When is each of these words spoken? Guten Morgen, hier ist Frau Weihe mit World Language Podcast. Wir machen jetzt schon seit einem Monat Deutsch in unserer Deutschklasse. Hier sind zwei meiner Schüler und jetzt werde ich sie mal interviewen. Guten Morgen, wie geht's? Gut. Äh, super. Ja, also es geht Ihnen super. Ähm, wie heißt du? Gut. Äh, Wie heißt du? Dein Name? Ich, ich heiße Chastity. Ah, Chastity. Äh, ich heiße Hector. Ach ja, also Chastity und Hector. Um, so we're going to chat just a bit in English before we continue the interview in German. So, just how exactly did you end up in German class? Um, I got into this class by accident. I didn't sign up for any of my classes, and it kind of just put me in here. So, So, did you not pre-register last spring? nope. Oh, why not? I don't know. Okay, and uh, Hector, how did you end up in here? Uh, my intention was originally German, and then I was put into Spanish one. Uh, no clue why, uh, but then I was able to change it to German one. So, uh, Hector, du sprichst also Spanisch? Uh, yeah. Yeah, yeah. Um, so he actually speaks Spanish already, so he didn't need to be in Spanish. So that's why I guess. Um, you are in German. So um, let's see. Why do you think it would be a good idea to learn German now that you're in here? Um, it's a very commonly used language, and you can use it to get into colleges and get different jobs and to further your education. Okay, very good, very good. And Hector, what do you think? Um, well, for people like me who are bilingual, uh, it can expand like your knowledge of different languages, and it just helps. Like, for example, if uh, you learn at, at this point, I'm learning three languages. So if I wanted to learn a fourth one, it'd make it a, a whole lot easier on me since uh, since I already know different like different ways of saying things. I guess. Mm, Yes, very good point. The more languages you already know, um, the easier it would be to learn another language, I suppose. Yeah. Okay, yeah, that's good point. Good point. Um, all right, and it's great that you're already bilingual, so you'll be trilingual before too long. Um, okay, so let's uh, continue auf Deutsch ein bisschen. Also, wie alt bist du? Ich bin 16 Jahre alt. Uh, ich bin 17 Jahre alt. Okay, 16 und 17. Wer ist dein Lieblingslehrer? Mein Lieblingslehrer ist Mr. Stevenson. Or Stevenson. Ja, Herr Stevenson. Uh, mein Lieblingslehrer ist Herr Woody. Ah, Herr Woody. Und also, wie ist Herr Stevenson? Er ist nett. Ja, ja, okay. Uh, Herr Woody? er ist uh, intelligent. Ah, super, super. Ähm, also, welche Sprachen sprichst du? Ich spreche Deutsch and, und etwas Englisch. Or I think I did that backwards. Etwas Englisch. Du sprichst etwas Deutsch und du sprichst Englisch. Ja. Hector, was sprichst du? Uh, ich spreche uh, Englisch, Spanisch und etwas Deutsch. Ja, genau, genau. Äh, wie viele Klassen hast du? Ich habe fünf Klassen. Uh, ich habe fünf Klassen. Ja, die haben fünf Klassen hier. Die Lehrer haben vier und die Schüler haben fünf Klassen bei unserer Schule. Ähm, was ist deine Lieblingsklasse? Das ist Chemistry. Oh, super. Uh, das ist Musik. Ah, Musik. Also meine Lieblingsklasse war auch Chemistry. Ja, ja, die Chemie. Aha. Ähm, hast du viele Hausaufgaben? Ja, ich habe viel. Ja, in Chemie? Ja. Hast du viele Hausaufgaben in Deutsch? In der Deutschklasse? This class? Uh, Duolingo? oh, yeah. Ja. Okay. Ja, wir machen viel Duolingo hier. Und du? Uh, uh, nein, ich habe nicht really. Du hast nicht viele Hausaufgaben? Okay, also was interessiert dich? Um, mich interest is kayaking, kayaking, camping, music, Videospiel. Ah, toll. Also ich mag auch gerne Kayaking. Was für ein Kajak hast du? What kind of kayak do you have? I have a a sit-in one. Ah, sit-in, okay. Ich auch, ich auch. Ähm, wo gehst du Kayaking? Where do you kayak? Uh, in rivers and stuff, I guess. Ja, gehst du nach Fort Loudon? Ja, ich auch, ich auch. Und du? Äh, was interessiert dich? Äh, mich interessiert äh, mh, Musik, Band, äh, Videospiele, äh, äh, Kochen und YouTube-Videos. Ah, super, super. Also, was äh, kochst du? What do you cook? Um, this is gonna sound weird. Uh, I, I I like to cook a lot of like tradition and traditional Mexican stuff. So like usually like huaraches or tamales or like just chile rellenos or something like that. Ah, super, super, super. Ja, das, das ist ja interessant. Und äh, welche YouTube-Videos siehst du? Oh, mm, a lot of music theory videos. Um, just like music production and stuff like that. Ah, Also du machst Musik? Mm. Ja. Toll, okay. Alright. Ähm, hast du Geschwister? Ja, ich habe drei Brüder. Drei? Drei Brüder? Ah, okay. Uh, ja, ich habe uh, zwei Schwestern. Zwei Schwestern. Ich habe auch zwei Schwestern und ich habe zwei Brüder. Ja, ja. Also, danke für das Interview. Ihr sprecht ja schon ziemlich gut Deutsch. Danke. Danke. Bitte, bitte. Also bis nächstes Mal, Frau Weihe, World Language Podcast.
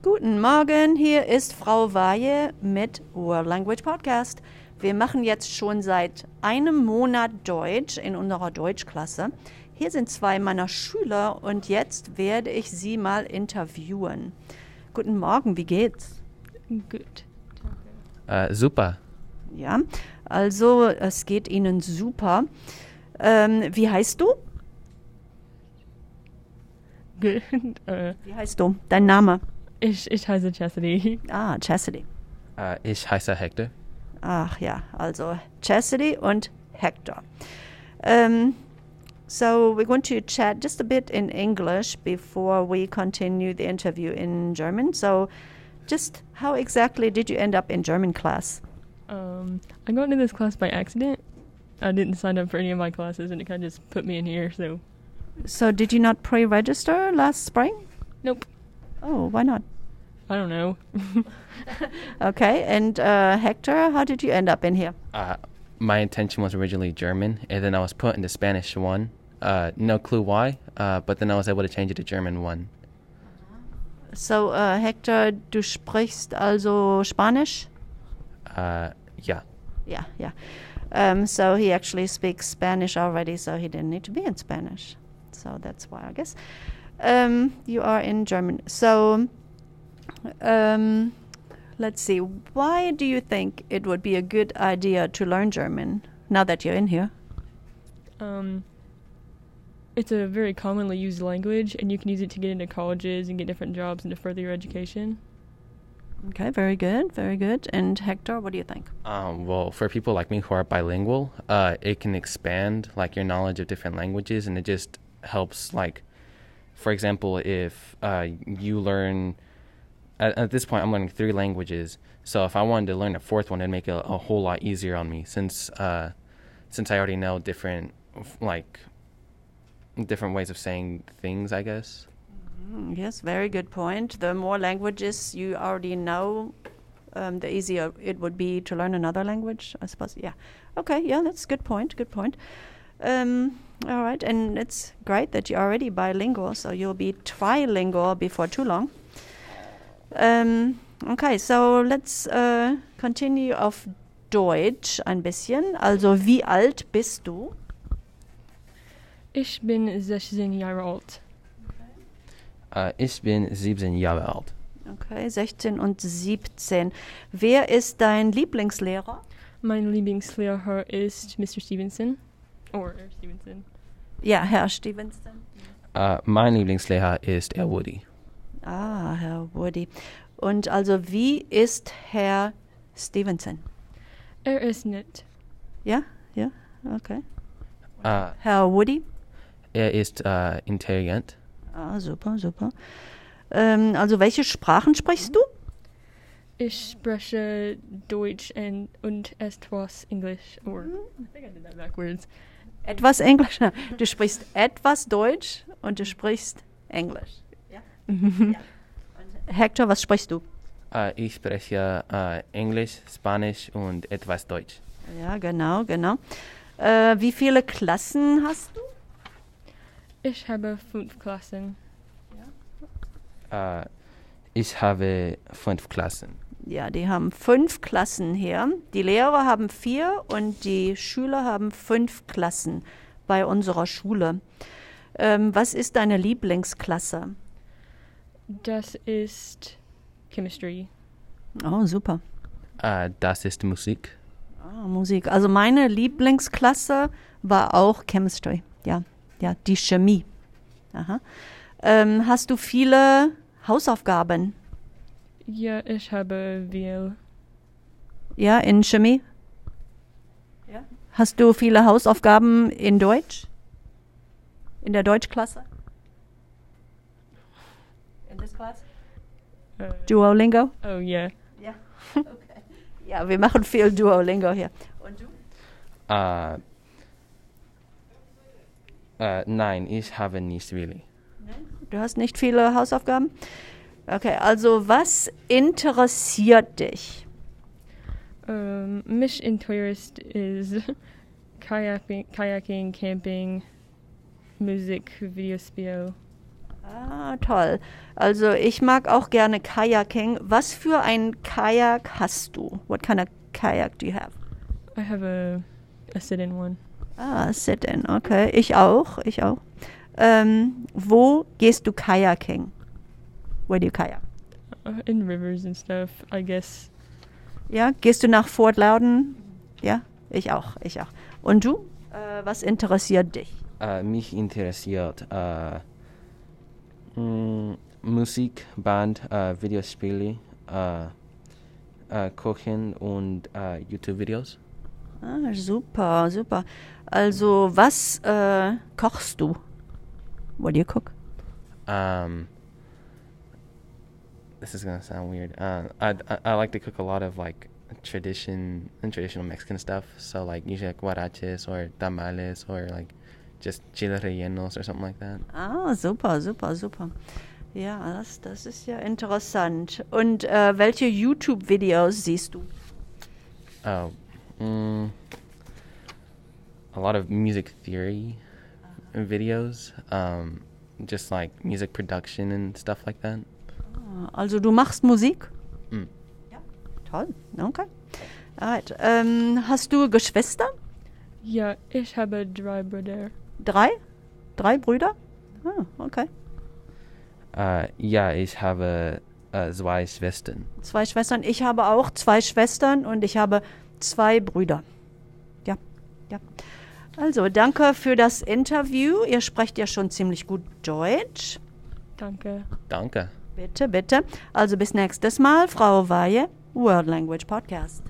Guten 0.00 0.40
Morgen, 0.40 0.94
hier 0.94 1.26
ist 1.26 1.52
Frau 1.52 1.92
Weihe 1.92 2.54
mit 2.62 3.02
World 3.14 3.48
Language 3.48 3.82
Podcast. 3.82 4.40
Wir 4.78 4.94
machen 4.94 5.24
jetzt 5.24 5.52
schon 5.52 5.82
seit 5.82 6.24
einem 6.40 6.84
Monat 6.84 7.32
Deutsch 7.42 7.98
in 7.98 8.14
unserer 8.14 8.52
Deutschklasse. 8.52 9.30
Hier 9.74 9.90
sind 9.90 10.08
zwei 10.08 10.38
meiner 10.38 10.68
Schüler 10.68 11.42
und 11.42 11.68
jetzt 11.68 12.16
werde 12.16 12.50
ich 12.50 12.70
sie 12.70 12.96
mal 12.96 13.24
interviewen. 13.24 14.30
Guten 14.94 15.18
Morgen, 15.18 15.56
wie 15.56 15.64
geht's? 15.64 16.22
Gut. 16.68 17.24
Äh, 18.28 18.54
super. 18.54 18.98
Ja, 19.56 19.80
also 20.26 20.84
es 20.84 21.26
geht 21.26 21.48
Ihnen 21.48 21.80
super. 21.80 22.44
Ähm, 23.18 23.64
wie 23.72 23.90
heißt 23.90 24.20
du? 24.20 24.34
Gut. 27.20 27.42
Äh, 27.86 28.14
Wie 28.24 28.32
heißt 28.32 28.60
du? 28.60 28.76
Dein 28.88 29.04
Name? 29.04 29.40
Ich, 29.80 30.10
ich 30.10 30.28
heiße 30.28 30.52
Chastity. 30.52 31.20
Ah, 31.30 31.56
Chastity. 31.58 32.04
Äh, 32.56 32.76
ich 32.82 33.10
heiße 33.10 33.34
Hector. 33.34 33.68
Ach 34.20 34.58
ja, 34.60 34.82
also 34.92 35.38
Chastity 35.62 36.16
und 36.16 36.50
Hector. 36.72 37.22
Um, 38.04 38.54
so 39.26 39.74
we're 39.76 39.84
going 39.86 40.02
to 40.02 40.20
chat 40.20 40.60
just 40.62 40.80
a 40.80 40.84
bit 40.84 41.10
in 41.10 41.28
English 41.30 41.96
before 42.04 42.64
we 42.64 42.86
continue 42.86 43.52
the 43.54 43.64
interview 43.64 44.12
in 44.12 44.54
German. 44.54 44.92
So, 44.92 45.28
just 45.86 46.22
how 46.34 46.54
exactly 46.54 47.10
did 47.10 47.28
you 47.30 47.36
end 47.36 47.54
up 47.54 47.70
in 47.70 47.82
German 47.82 48.12
class? 48.12 48.60
Um, 49.08 49.60
I 49.86 49.92
got 49.92 50.04
into 50.04 50.16
this 50.16 50.32
class 50.32 50.56
by 50.56 50.68
accident. 50.70 51.18
I 51.80 51.92
didn't 51.92 52.14
sign 52.16 52.38
up 52.38 52.50
for 52.50 52.58
any 52.58 52.70
of 52.72 52.78
my 52.78 52.90
classes, 52.90 53.30
and 53.30 53.40
it 53.40 53.44
kind 53.46 53.62
of 53.64 53.70
just 53.72 53.88
put 53.90 54.04
me 54.04 54.18
in 54.18 54.26
here. 54.26 54.50
So, 54.50 54.80
So, 55.44 55.70
did 55.72 55.92
you 55.92 56.00
not 56.00 56.22
pre-register 56.22 57.12
last 57.12 57.44
spring? 57.44 57.86
nope. 58.24 58.44
Oh, 59.02 59.28
why 59.28 59.44
not? 59.44 59.62
I 60.30 60.36
don't 60.36 60.48
know. 60.48 60.76
Okay, 62.20 62.64
and 62.64 62.98
uh, 62.98 63.36
Hector, 63.36 63.90
how 63.90 64.04
did 64.04 64.22
you 64.22 64.32
end 64.32 64.48
up 64.48 64.64
in 64.64 64.74
here? 64.74 64.94
Uh, 65.14 65.36
my 65.78 65.98
intention 65.98 66.42
was 66.42 66.54
originally 66.54 66.92
German, 66.92 67.40
and 67.48 67.62
then 67.62 67.74
I 67.74 67.80
was 67.80 67.92
put 67.92 68.16
into 68.16 68.28
Spanish 68.28 68.76
one. 68.76 69.10
Uh, 69.40 69.70
no 69.76 69.98
clue 69.98 70.22
why, 70.22 70.58
uh, 70.76 71.00
but 71.00 71.18
then 71.18 71.30
I 71.30 71.36
was 71.36 71.48
able 71.48 71.62
to 71.62 71.68
change 71.68 71.90
it 71.90 71.94
to 71.94 72.04
German 72.04 72.42
one. 72.42 72.68
So, 74.14 74.48
uh, 74.48 74.78
Hector, 74.78 75.32
du 75.50 75.60
sprichst 75.60 76.32
also 76.38 77.02
Spanisch? 77.02 77.66
Uh, 78.56 78.90
yeah. 79.22 79.42
Yeah, 79.86 80.04
yeah. 80.18 80.32
Um, 80.90 81.26
so 81.26 81.54
he 81.54 81.70
actually 81.72 82.06
speaks 82.06 82.48
Spanish 82.48 82.96
already, 82.96 83.36
so 83.36 83.58
he 83.58 83.68
didn't 83.68 83.90
need 83.90 84.04
to 84.04 84.10
be 84.10 84.24
in 84.24 84.36
Spanish. 84.36 84.96
So 85.32 85.58
that's 85.60 85.90
why 85.90 86.06
I 86.08 86.12
guess. 86.12 86.34
Um, 87.00 87.52
you 87.66 87.82
are 87.82 88.00
in 88.00 88.24
German. 88.24 88.66
So 88.66 89.28
um, 90.40 91.12
let's 91.78 92.00
see. 92.00 92.18
Why 92.18 92.90
do 92.90 93.04
you 93.04 93.20
think 93.20 93.64
it 93.70 93.86
would 93.86 94.02
be 94.02 94.16
a 94.16 94.22
good 94.22 94.52
idea 94.56 95.08
to 95.08 95.24
learn 95.24 95.50
German 95.50 96.02
now 96.28 96.44
that 96.44 96.64
you're 96.64 96.74
in 96.74 96.88
here? 96.88 97.10
Um, 98.20 98.64
it's 99.96 100.12
a 100.12 100.26
very 100.26 100.54
commonly 100.54 100.96
used 100.96 101.20
language, 101.20 101.76
and 101.78 101.90
you 101.90 101.98
can 101.98 102.08
use 102.08 102.20
it 102.20 102.30
to 102.30 102.38
get 102.38 102.50
into 102.50 102.66
colleges 102.66 103.28
and 103.28 103.38
get 103.38 103.46
different 103.46 103.74
jobs 103.74 104.04
and 104.04 104.10
to 104.10 104.16
further 104.16 104.40
your 104.40 104.52
education. 104.52 105.18
Okay, 106.30 106.50
very 106.50 106.74
good, 106.74 107.12
very 107.12 107.36
good. 107.36 107.68
And 107.72 107.96
Hector, 107.98 108.40
what 108.40 108.52
do 108.52 108.58
you 108.58 108.64
think? 108.64 108.90
Um, 109.04 109.46
well, 109.46 109.70
for 109.70 109.88
people 109.88 110.14
like 110.14 110.30
me 110.30 110.40
who 110.40 110.54
are 110.54 110.64
bilingual, 110.64 111.32
uh, 111.48 111.76
it 111.80 112.00
can 112.00 112.14
expand 112.14 112.90
like 112.96 113.14
your 113.14 113.24
knowledge 113.24 113.60
of 113.60 113.68
different 113.68 113.96
languages, 113.96 114.46
and 114.46 114.58
it 114.58 114.64
just 114.64 114.98
helps. 115.22 115.72
Like, 115.72 116.02
for 116.74 116.90
example, 116.90 117.38
if 117.38 117.96
uh, 118.02 118.26
you 118.46 118.80
learn 118.80 119.36
at, 120.20 120.36
at 120.36 120.50
this 120.50 120.64
point, 120.64 120.82
I'm 120.82 120.92
learning 120.92 121.10
three 121.10 121.32
languages. 121.32 121.98
So 122.24 122.44
if 122.44 122.56
I 122.56 122.62
wanted 122.62 122.86
to 122.86 122.96
learn 122.96 123.16
a 123.16 123.20
fourth 123.20 123.50
one, 123.50 123.60
it'd 123.60 123.70
make 123.70 123.88
it 123.88 123.92
a, 123.92 124.04
a 124.04 124.18
whole 124.18 124.42
lot 124.42 124.62
easier 124.62 124.96
on 124.96 125.08
me 125.08 125.24
since 125.24 125.70
uh, 125.70 126.12
since 126.70 126.90
I 126.90 126.98
already 126.98 127.16
know 127.16 127.38
different 127.38 127.92
like 128.40 128.80
different 130.06 130.34
ways 130.34 130.50
of 130.50 130.58
saying 130.58 131.04
things. 131.20 131.52
I 131.52 131.62
guess. 131.62 132.06
Mm, 132.72 132.96
Yes, 132.96 133.20
very 133.20 133.48
good 133.48 133.70
point. 133.70 134.20
The 134.20 134.34
more 134.34 134.58
languages 134.58 135.34
you 135.34 135.54
already 135.54 135.96
know, 135.96 136.52
um, 137.14 137.38
the 137.38 137.52
easier 137.52 137.92
it 138.02 138.18
would 138.18 138.36
be 138.36 138.60
to 138.62 138.76
learn 138.76 138.94
another 138.94 139.24
language, 139.24 139.74
I 139.80 139.86
suppose. 139.86 140.14
Yeah. 140.16 140.32
Okay, 140.76 141.00
yeah, 141.00 141.22
that's 141.22 141.46
good 141.46 141.64
point. 141.64 141.96
Good 141.96 142.10
point. 142.10 142.36
Um, 143.00 143.60
all 143.86 144.02
right, 144.02 144.22
and 144.22 144.58
it's 144.58 144.92
great 145.04 145.30
that 145.32 145.48
you're 145.48 145.60
already 145.60 145.88
bilingual, 145.88 146.54
so 146.54 146.72
you'll 146.72 146.94
be 146.94 147.12
trilingual 147.24 148.18
before 148.18 148.48
too 148.48 148.64
long. 148.64 148.90
Um, 150.18 150.78
okay, 151.08 151.38
so 151.38 151.80
let's 151.82 152.26
uh, 152.26 152.76
continue 153.00 153.54
auf 153.54 153.88
Deutsch 154.30 155.00
ein 155.04 155.22
bisschen. 155.22 155.76
Also, 155.76 156.24
wie 156.26 156.42
alt 156.42 156.90
bist 156.90 157.26
du? 157.26 157.54
Ich 159.32 159.60
bin 159.62 160.00
16 160.00 160.52
Jahre 160.52 160.82
alt. 160.82 161.20
Uh, 162.74 162.92
ich 162.98 163.22
bin 163.22 163.54
17 163.54 163.94
Jahre 163.96 164.34
alt. 164.34 164.52
Okay, 164.92 165.28
16 165.28 165.78
und 165.78 166.00
17. 166.00 166.92
Wer 167.32 167.68
ist 167.68 168.00
dein 168.00 168.32
Lieblingslehrer? 168.32 169.22
Mein 169.62 169.92
Lieblingslehrer 169.92 170.88
ist 170.90 171.38
Mr. 171.38 171.60
Stevenson. 171.60 172.18
Or 172.72 172.94
Stevenson. 173.18 173.64
Ja, 174.22 174.42
Herr 174.42 174.68
Stevenson. 174.68 175.32
Uh, 175.96 176.18
mein 176.24 176.54
Lieblingslehrer 176.54 177.22
ist 177.22 177.56
Herr 177.56 177.68
Woody. 177.68 178.02
Ah, 178.68 179.14
Herr 179.14 179.48
Woody. 179.54 179.88
Und 180.36 180.68
also, 180.68 181.10
wie 181.10 181.38
ist 181.48 181.90
Herr 182.10 182.52
Stevenson? 182.94 183.60
Er 184.44 184.60
ist 184.60 184.84
nett. 184.84 185.24
Ja, 185.84 186.02
ja, 186.34 186.50
okay. 186.94 187.22
Uh, 188.04 188.32
Herr 188.40 188.70
Woody? 188.70 189.02
er 189.72 189.94
ist 189.94 190.22
uh, 190.26 190.58
intelligent. 190.66 191.38
Ah, 191.72 191.98
super, 191.98 192.36
super. 192.36 192.68
Ähm, 193.50 193.94
also, 193.96 194.20
welche 194.20 194.44
Sprachen 194.44 194.94
sprichst 194.94 195.34
du? 195.34 195.40
Ich 196.58 196.90
spreche 196.90 197.78
Deutsch 198.08 198.52
and, 198.54 198.90
und 199.00 199.34
etwas 199.38 200.06
Englisch. 200.10 200.58
Or 200.66 200.84
I 201.18 201.24
think 201.32 201.46
I 201.46 201.50
did 201.54 201.64
that 201.64 201.76
backwards. 201.78 202.28
Etwas 202.82 203.20
Englisch. 203.20 203.60
Du 203.96 204.04
sprichst 204.04 204.44
etwas 204.52 205.06
Deutsch 205.06 205.64
und 205.80 205.98
du 205.98 206.04
sprichst 206.04 206.64
Englisch. 206.88 207.42
Ja. 208.08 208.58
Hector, 209.46 209.88
was 209.88 210.02
sprichst 210.02 210.30
du? 210.30 210.42
Uh, 210.94 211.10
ich 211.16 211.34
spreche 211.34 212.04
uh, 212.12 212.40
Englisch, 212.52 213.00
Spanisch 213.12 213.70
und 213.74 214.10
etwas 214.10 214.46
Deutsch. 214.46 214.80
Ja, 215.20 215.36
genau, 215.38 215.84
genau. 215.84 216.16
Äh, 216.78 217.16
wie 217.18 217.32
viele 217.32 217.62
Klassen 217.62 218.44
hast 218.46 218.70
du? 218.74 218.80
Ich 220.22 220.48
habe 220.48 220.78
fünf 220.90 221.18
Klassen. 221.18 221.76
Uh, 223.50 223.84
ich 224.54 224.80
habe 224.80 225.38
fünf 225.52 225.88
Klassen. 225.88 226.30
Ja, 226.66 226.90
die 226.90 227.08
haben 227.08 227.32
fünf 227.32 227.80
Klassen 227.80 228.34
hier. 228.34 228.70
Die 228.92 229.02
Lehrer 229.02 229.46
haben 229.46 229.70
vier 229.70 230.24
und 230.28 230.64
die 230.64 230.96
Schüler 230.96 231.44
haben 231.44 231.70
fünf 231.70 232.26
Klassen 232.26 232.82
bei 233.26 233.46
unserer 233.46 233.86
Schule. 233.86 234.40
Ähm, 235.18 235.54
was 235.54 235.72
ist 235.72 235.96
deine 235.96 236.16
Lieblingsklasse? 236.18 237.34
Das 238.48 238.94
ist 239.04 239.76
Chemistry. 240.30 240.88
Oh, 241.64 241.84
super. 241.84 242.20
Uh, 242.82 243.10
das 243.20 243.44
ist 243.44 243.62
Musik. 243.62 244.16
Ah, 244.62 244.86
Musik. 244.86 245.28
Also 245.28 245.48
meine 245.48 245.86
Lieblingsklasse 245.86 247.10
war 247.42 247.74
auch 247.74 248.04
Chemistry. 248.06 248.62
Ja, 248.86 249.02
ja, 249.40 249.54
die 249.66 249.76
Chemie. 249.76 250.24
Aha. 250.94 251.20
Ähm, 251.82 252.26
hast 252.26 252.50
du 252.50 252.56
viele 252.56 253.32
Hausaufgaben? 253.66 254.54
Ja, 255.46 255.84
ich 255.84 256.10
habe 256.10 256.66
viel. 256.70 257.16
Ja, 258.36 258.58
in 258.60 258.82
Chemie? 258.82 259.20
Ja. 260.72 260.84
Hast 261.12 261.38
du 261.38 261.52
viele 261.52 261.84
Hausaufgaben 261.84 262.70
in 262.70 262.98
Deutsch? 262.98 263.46
In 264.82 264.94
der 264.94 265.02
Deutschklasse? 265.02 265.64
This 268.48 268.56
class? 268.56 268.82
Uh, 269.78 269.92
Duolingo? 270.06 270.70
oh, 270.84 270.98
yeah. 270.98 271.28
Ja. 271.60 271.74
Okay. 272.16 272.62
Ja, 273.06 273.28
wir 273.28 273.38
machen 273.38 273.62
viel 273.64 273.90
Duolingo 273.90 274.52
hier. 274.52 274.70
Und 275.00 275.20
du? 275.20 275.26
Uh, 276.10 276.58
uh, 279.22 279.42
nein, 279.46 279.86
ich 279.86 280.18
habe 280.18 280.40
nicht 280.40 280.72
really. 280.72 281.02
Du 281.90 281.98
hast 281.98 282.16
nicht 282.16 282.38
viele 282.38 282.74
Hausaufgaben? 282.74 283.30
Okay, 284.06 284.36
also 284.38 284.88
was 284.88 285.30
interessiert 285.48 286.80
dich? 286.80 287.26
Um, 288.46 289.02
mich 289.06 289.42
interest 289.42 290.18
is 290.18 290.82
kayaking, 291.60 292.26
kayaking, 292.32 292.92
camping, 292.92 293.62
music, 294.58 295.12
Videospiel. 295.20 296.14
Ah, 296.88 297.36
toll. 297.36 297.78
Also 298.14 298.50
ich 298.50 298.82
mag 298.82 299.08
auch 299.08 299.30
gerne 299.30 299.60
Kayaking. 299.60 300.38
Was 300.40 300.72
für 300.72 301.00
ein 301.00 301.42
Kajak 301.42 302.18
hast 302.18 302.56
du? 302.56 302.78
What 302.88 303.02
kind 303.02 303.20
of 303.20 303.28
kayak 303.52 303.98
do 303.98 304.06
you 304.06 304.14
have? 304.14 304.30
I 304.96 305.02
have 305.02 305.22
a 305.24 305.62
a 306.16 306.20
sit-in 306.20 306.52
one. 306.52 306.76
Ah, 307.16 307.52
sit-in, 307.52 308.08
okay. 308.08 308.50
Ich 308.50 308.74
auch, 308.74 309.18
ich 309.18 309.42
auch. 309.42 309.58
Ähm, 310.16 310.86
wo 310.94 311.44
gehst 311.58 311.86
du 311.86 311.92
Kayaking? 311.92 312.72
Where 313.68 313.80
do 313.80 313.86
you 313.86 313.92
kayak? 313.92 314.20
Uh, 314.86 315.00
in 315.04 315.26
rivers 315.26 315.64
and 315.64 315.76
stuff, 315.76 316.10
I 316.32 316.42
guess. 316.42 316.90
Ja, 317.68 317.90
gehst 318.00 318.22
du 318.22 318.28
nach 318.28 318.48
Fort 318.48 318.76
Loudon? 318.76 319.36
Ja, 319.82 320.00
ich 320.30 320.50
auch, 320.50 320.76
ich 320.82 321.00
auch. 321.00 321.08
Und 321.42 321.64
du? 321.64 321.84
Äh, 322.12 322.44
was 322.44 322.62
interessiert 322.62 323.34
dich? 323.34 323.52
Äh, 323.80 324.02
mich 324.02 324.34
interessiert 324.34 325.26
äh, 325.30 325.80
mh, 327.18 327.76
Musik, 328.02 328.66
Band, 328.76 329.20
äh, 329.30 329.60
Videospiele, 329.60 330.38
äh, 330.70 331.06
äh, 332.08 332.30
Kochen 332.30 332.94
und 332.94 333.50
YouTube-Videos. 333.88 334.58
Ah, 335.20 335.52
super, 335.52 336.30
super. 336.30 336.64
Also, 337.06 337.70
was 337.74 338.20
äh, 338.22 338.76
kochst 338.96 339.40
du? 339.40 339.56
What 340.58 340.74
do 340.74 340.78
you 340.78 340.84
cook? 340.84 341.12
Um, 341.88 342.48
this 344.60 344.74
is 344.74 344.84
gonna 344.84 345.00
sound 345.02 345.30
weird. 345.30 345.58
Uh, 345.58 345.88
I, 346.00 346.14
I 346.28 346.38
I 346.44 346.54
like 346.54 346.72
to 346.72 346.78
cook 346.78 346.98
a 346.98 347.02
lot 347.02 347.22
of 347.22 347.38
like 347.38 347.68
tradition 348.02 348.90
and 349.02 349.12
traditional 349.12 349.46
Mexican 349.46 349.78
stuff. 349.78 350.04
So 350.18 350.44
like 350.44 350.66
usually 350.66 350.88
like 350.88 351.00
huaraches 351.00 351.68
or 351.68 351.90
tamales 351.98 352.66
or 352.68 352.88
like 352.90 353.14
just 353.60 353.82
chile 353.92 354.18
rellenos 354.20 354.76
or 354.76 354.82
something 354.82 355.04
like 355.06 355.18
that. 355.20 355.40
Ah, 355.52 355.94
super, 355.94 356.40
super, 356.40 356.74
super. 356.74 357.10
Ja, 357.74 357.98
das, 358.18 358.40
das 358.40 358.66
ist 358.66 358.86
ja 358.86 358.98
interessant. 358.98 360.04
Und 360.10 360.44
äh, 360.44 360.76
welche 360.78 361.06
YouTube-Videos 361.06 362.24
siehst 362.24 362.54
du? 362.54 362.62
Oh, 363.84 364.10
mm, 364.62 365.10
a 366.94 367.00
lot 367.00 367.14
of 367.14 367.28
music 367.28 367.74
theory 367.84 368.36
videos. 369.12 369.92
Um, 370.10 370.60
just 371.06 371.30
like 371.30 371.50
music 371.64 371.92
production 371.92 372.50
and 372.52 372.76
stuff 372.76 372.98
like 373.06 373.20
that. 373.20 373.40
Ah, 373.94 374.28
Also 374.32 374.58
du 374.58 374.72
machst 374.72 375.04
Musik? 375.04 375.48
Mm. 375.90 376.04
Ja. 376.50 376.58
Toll, 377.10 377.34
okay. 377.58 377.84
Alright. 378.60 378.94
Ähm, 378.98 379.62
hast 379.68 379.92
du 379.92 380.08
Geschwister? 380.10 380.68
Ja, 381.42 381.76
ich 381.90 382.16
habe 382.16 382.44
drei 382.46 382.82
Brüder. 382.82 383.30
Drei? 383.64 383.88
Drei 384.56 384.78
Brüder? 384.78 385.14
Ah, 385.64 385.84
okay. 385.98 386.26
Uh, 387.56 387.88
ja, 387.98 388.32
ich 388.32 388.60
habe 388.60 389.20
uh, 389.54 389.70
zwei 389.72 390.06
Schwestern. 390.06 390.66
Zwei 390.82 391.06
Schwestern. 391.06 391.42
Ich 391.42 391.62
habe 391.62 391.86
auch 391.86 392.10
zwei 392.10 392.40
Schwestern 392.40 393.04
und 393.04 393.24
ich 393.24 393.36
habe 393.36 393.62
zwei 394.00 394.40
Brüder. 394.40 394.82
Ja, 395.66 395.76
ja. 396.30 396.38
Also, 397.16 397.48
danke 397.48 397.94
für 397.94 398.14
das 398.14 398.42
Interview. 398.42 399.24
Ihr 399.24 399.40
sprecht 399.40 399.78
ja 399.78 399.86
schon 399.86 400.10
ziemlich 400.10 400.46
gut 400.46 400.62
Deutsch. 400.82 401.58
Danke. 402.16 402.62
Danke. 402.88 403.28
Bitte, 403.56 403.88
bitte. 403.88 404.24
Also 404.52 404.76
bis 404.76 404.94
nächstes 404.94 405.40
Mal, 405.40 405.66
Frau 405.66 406.08
Weihe, 406.08 406.48
World 406.74 407.08
Language 407.08 407.44
Podcast. 407.44 408.04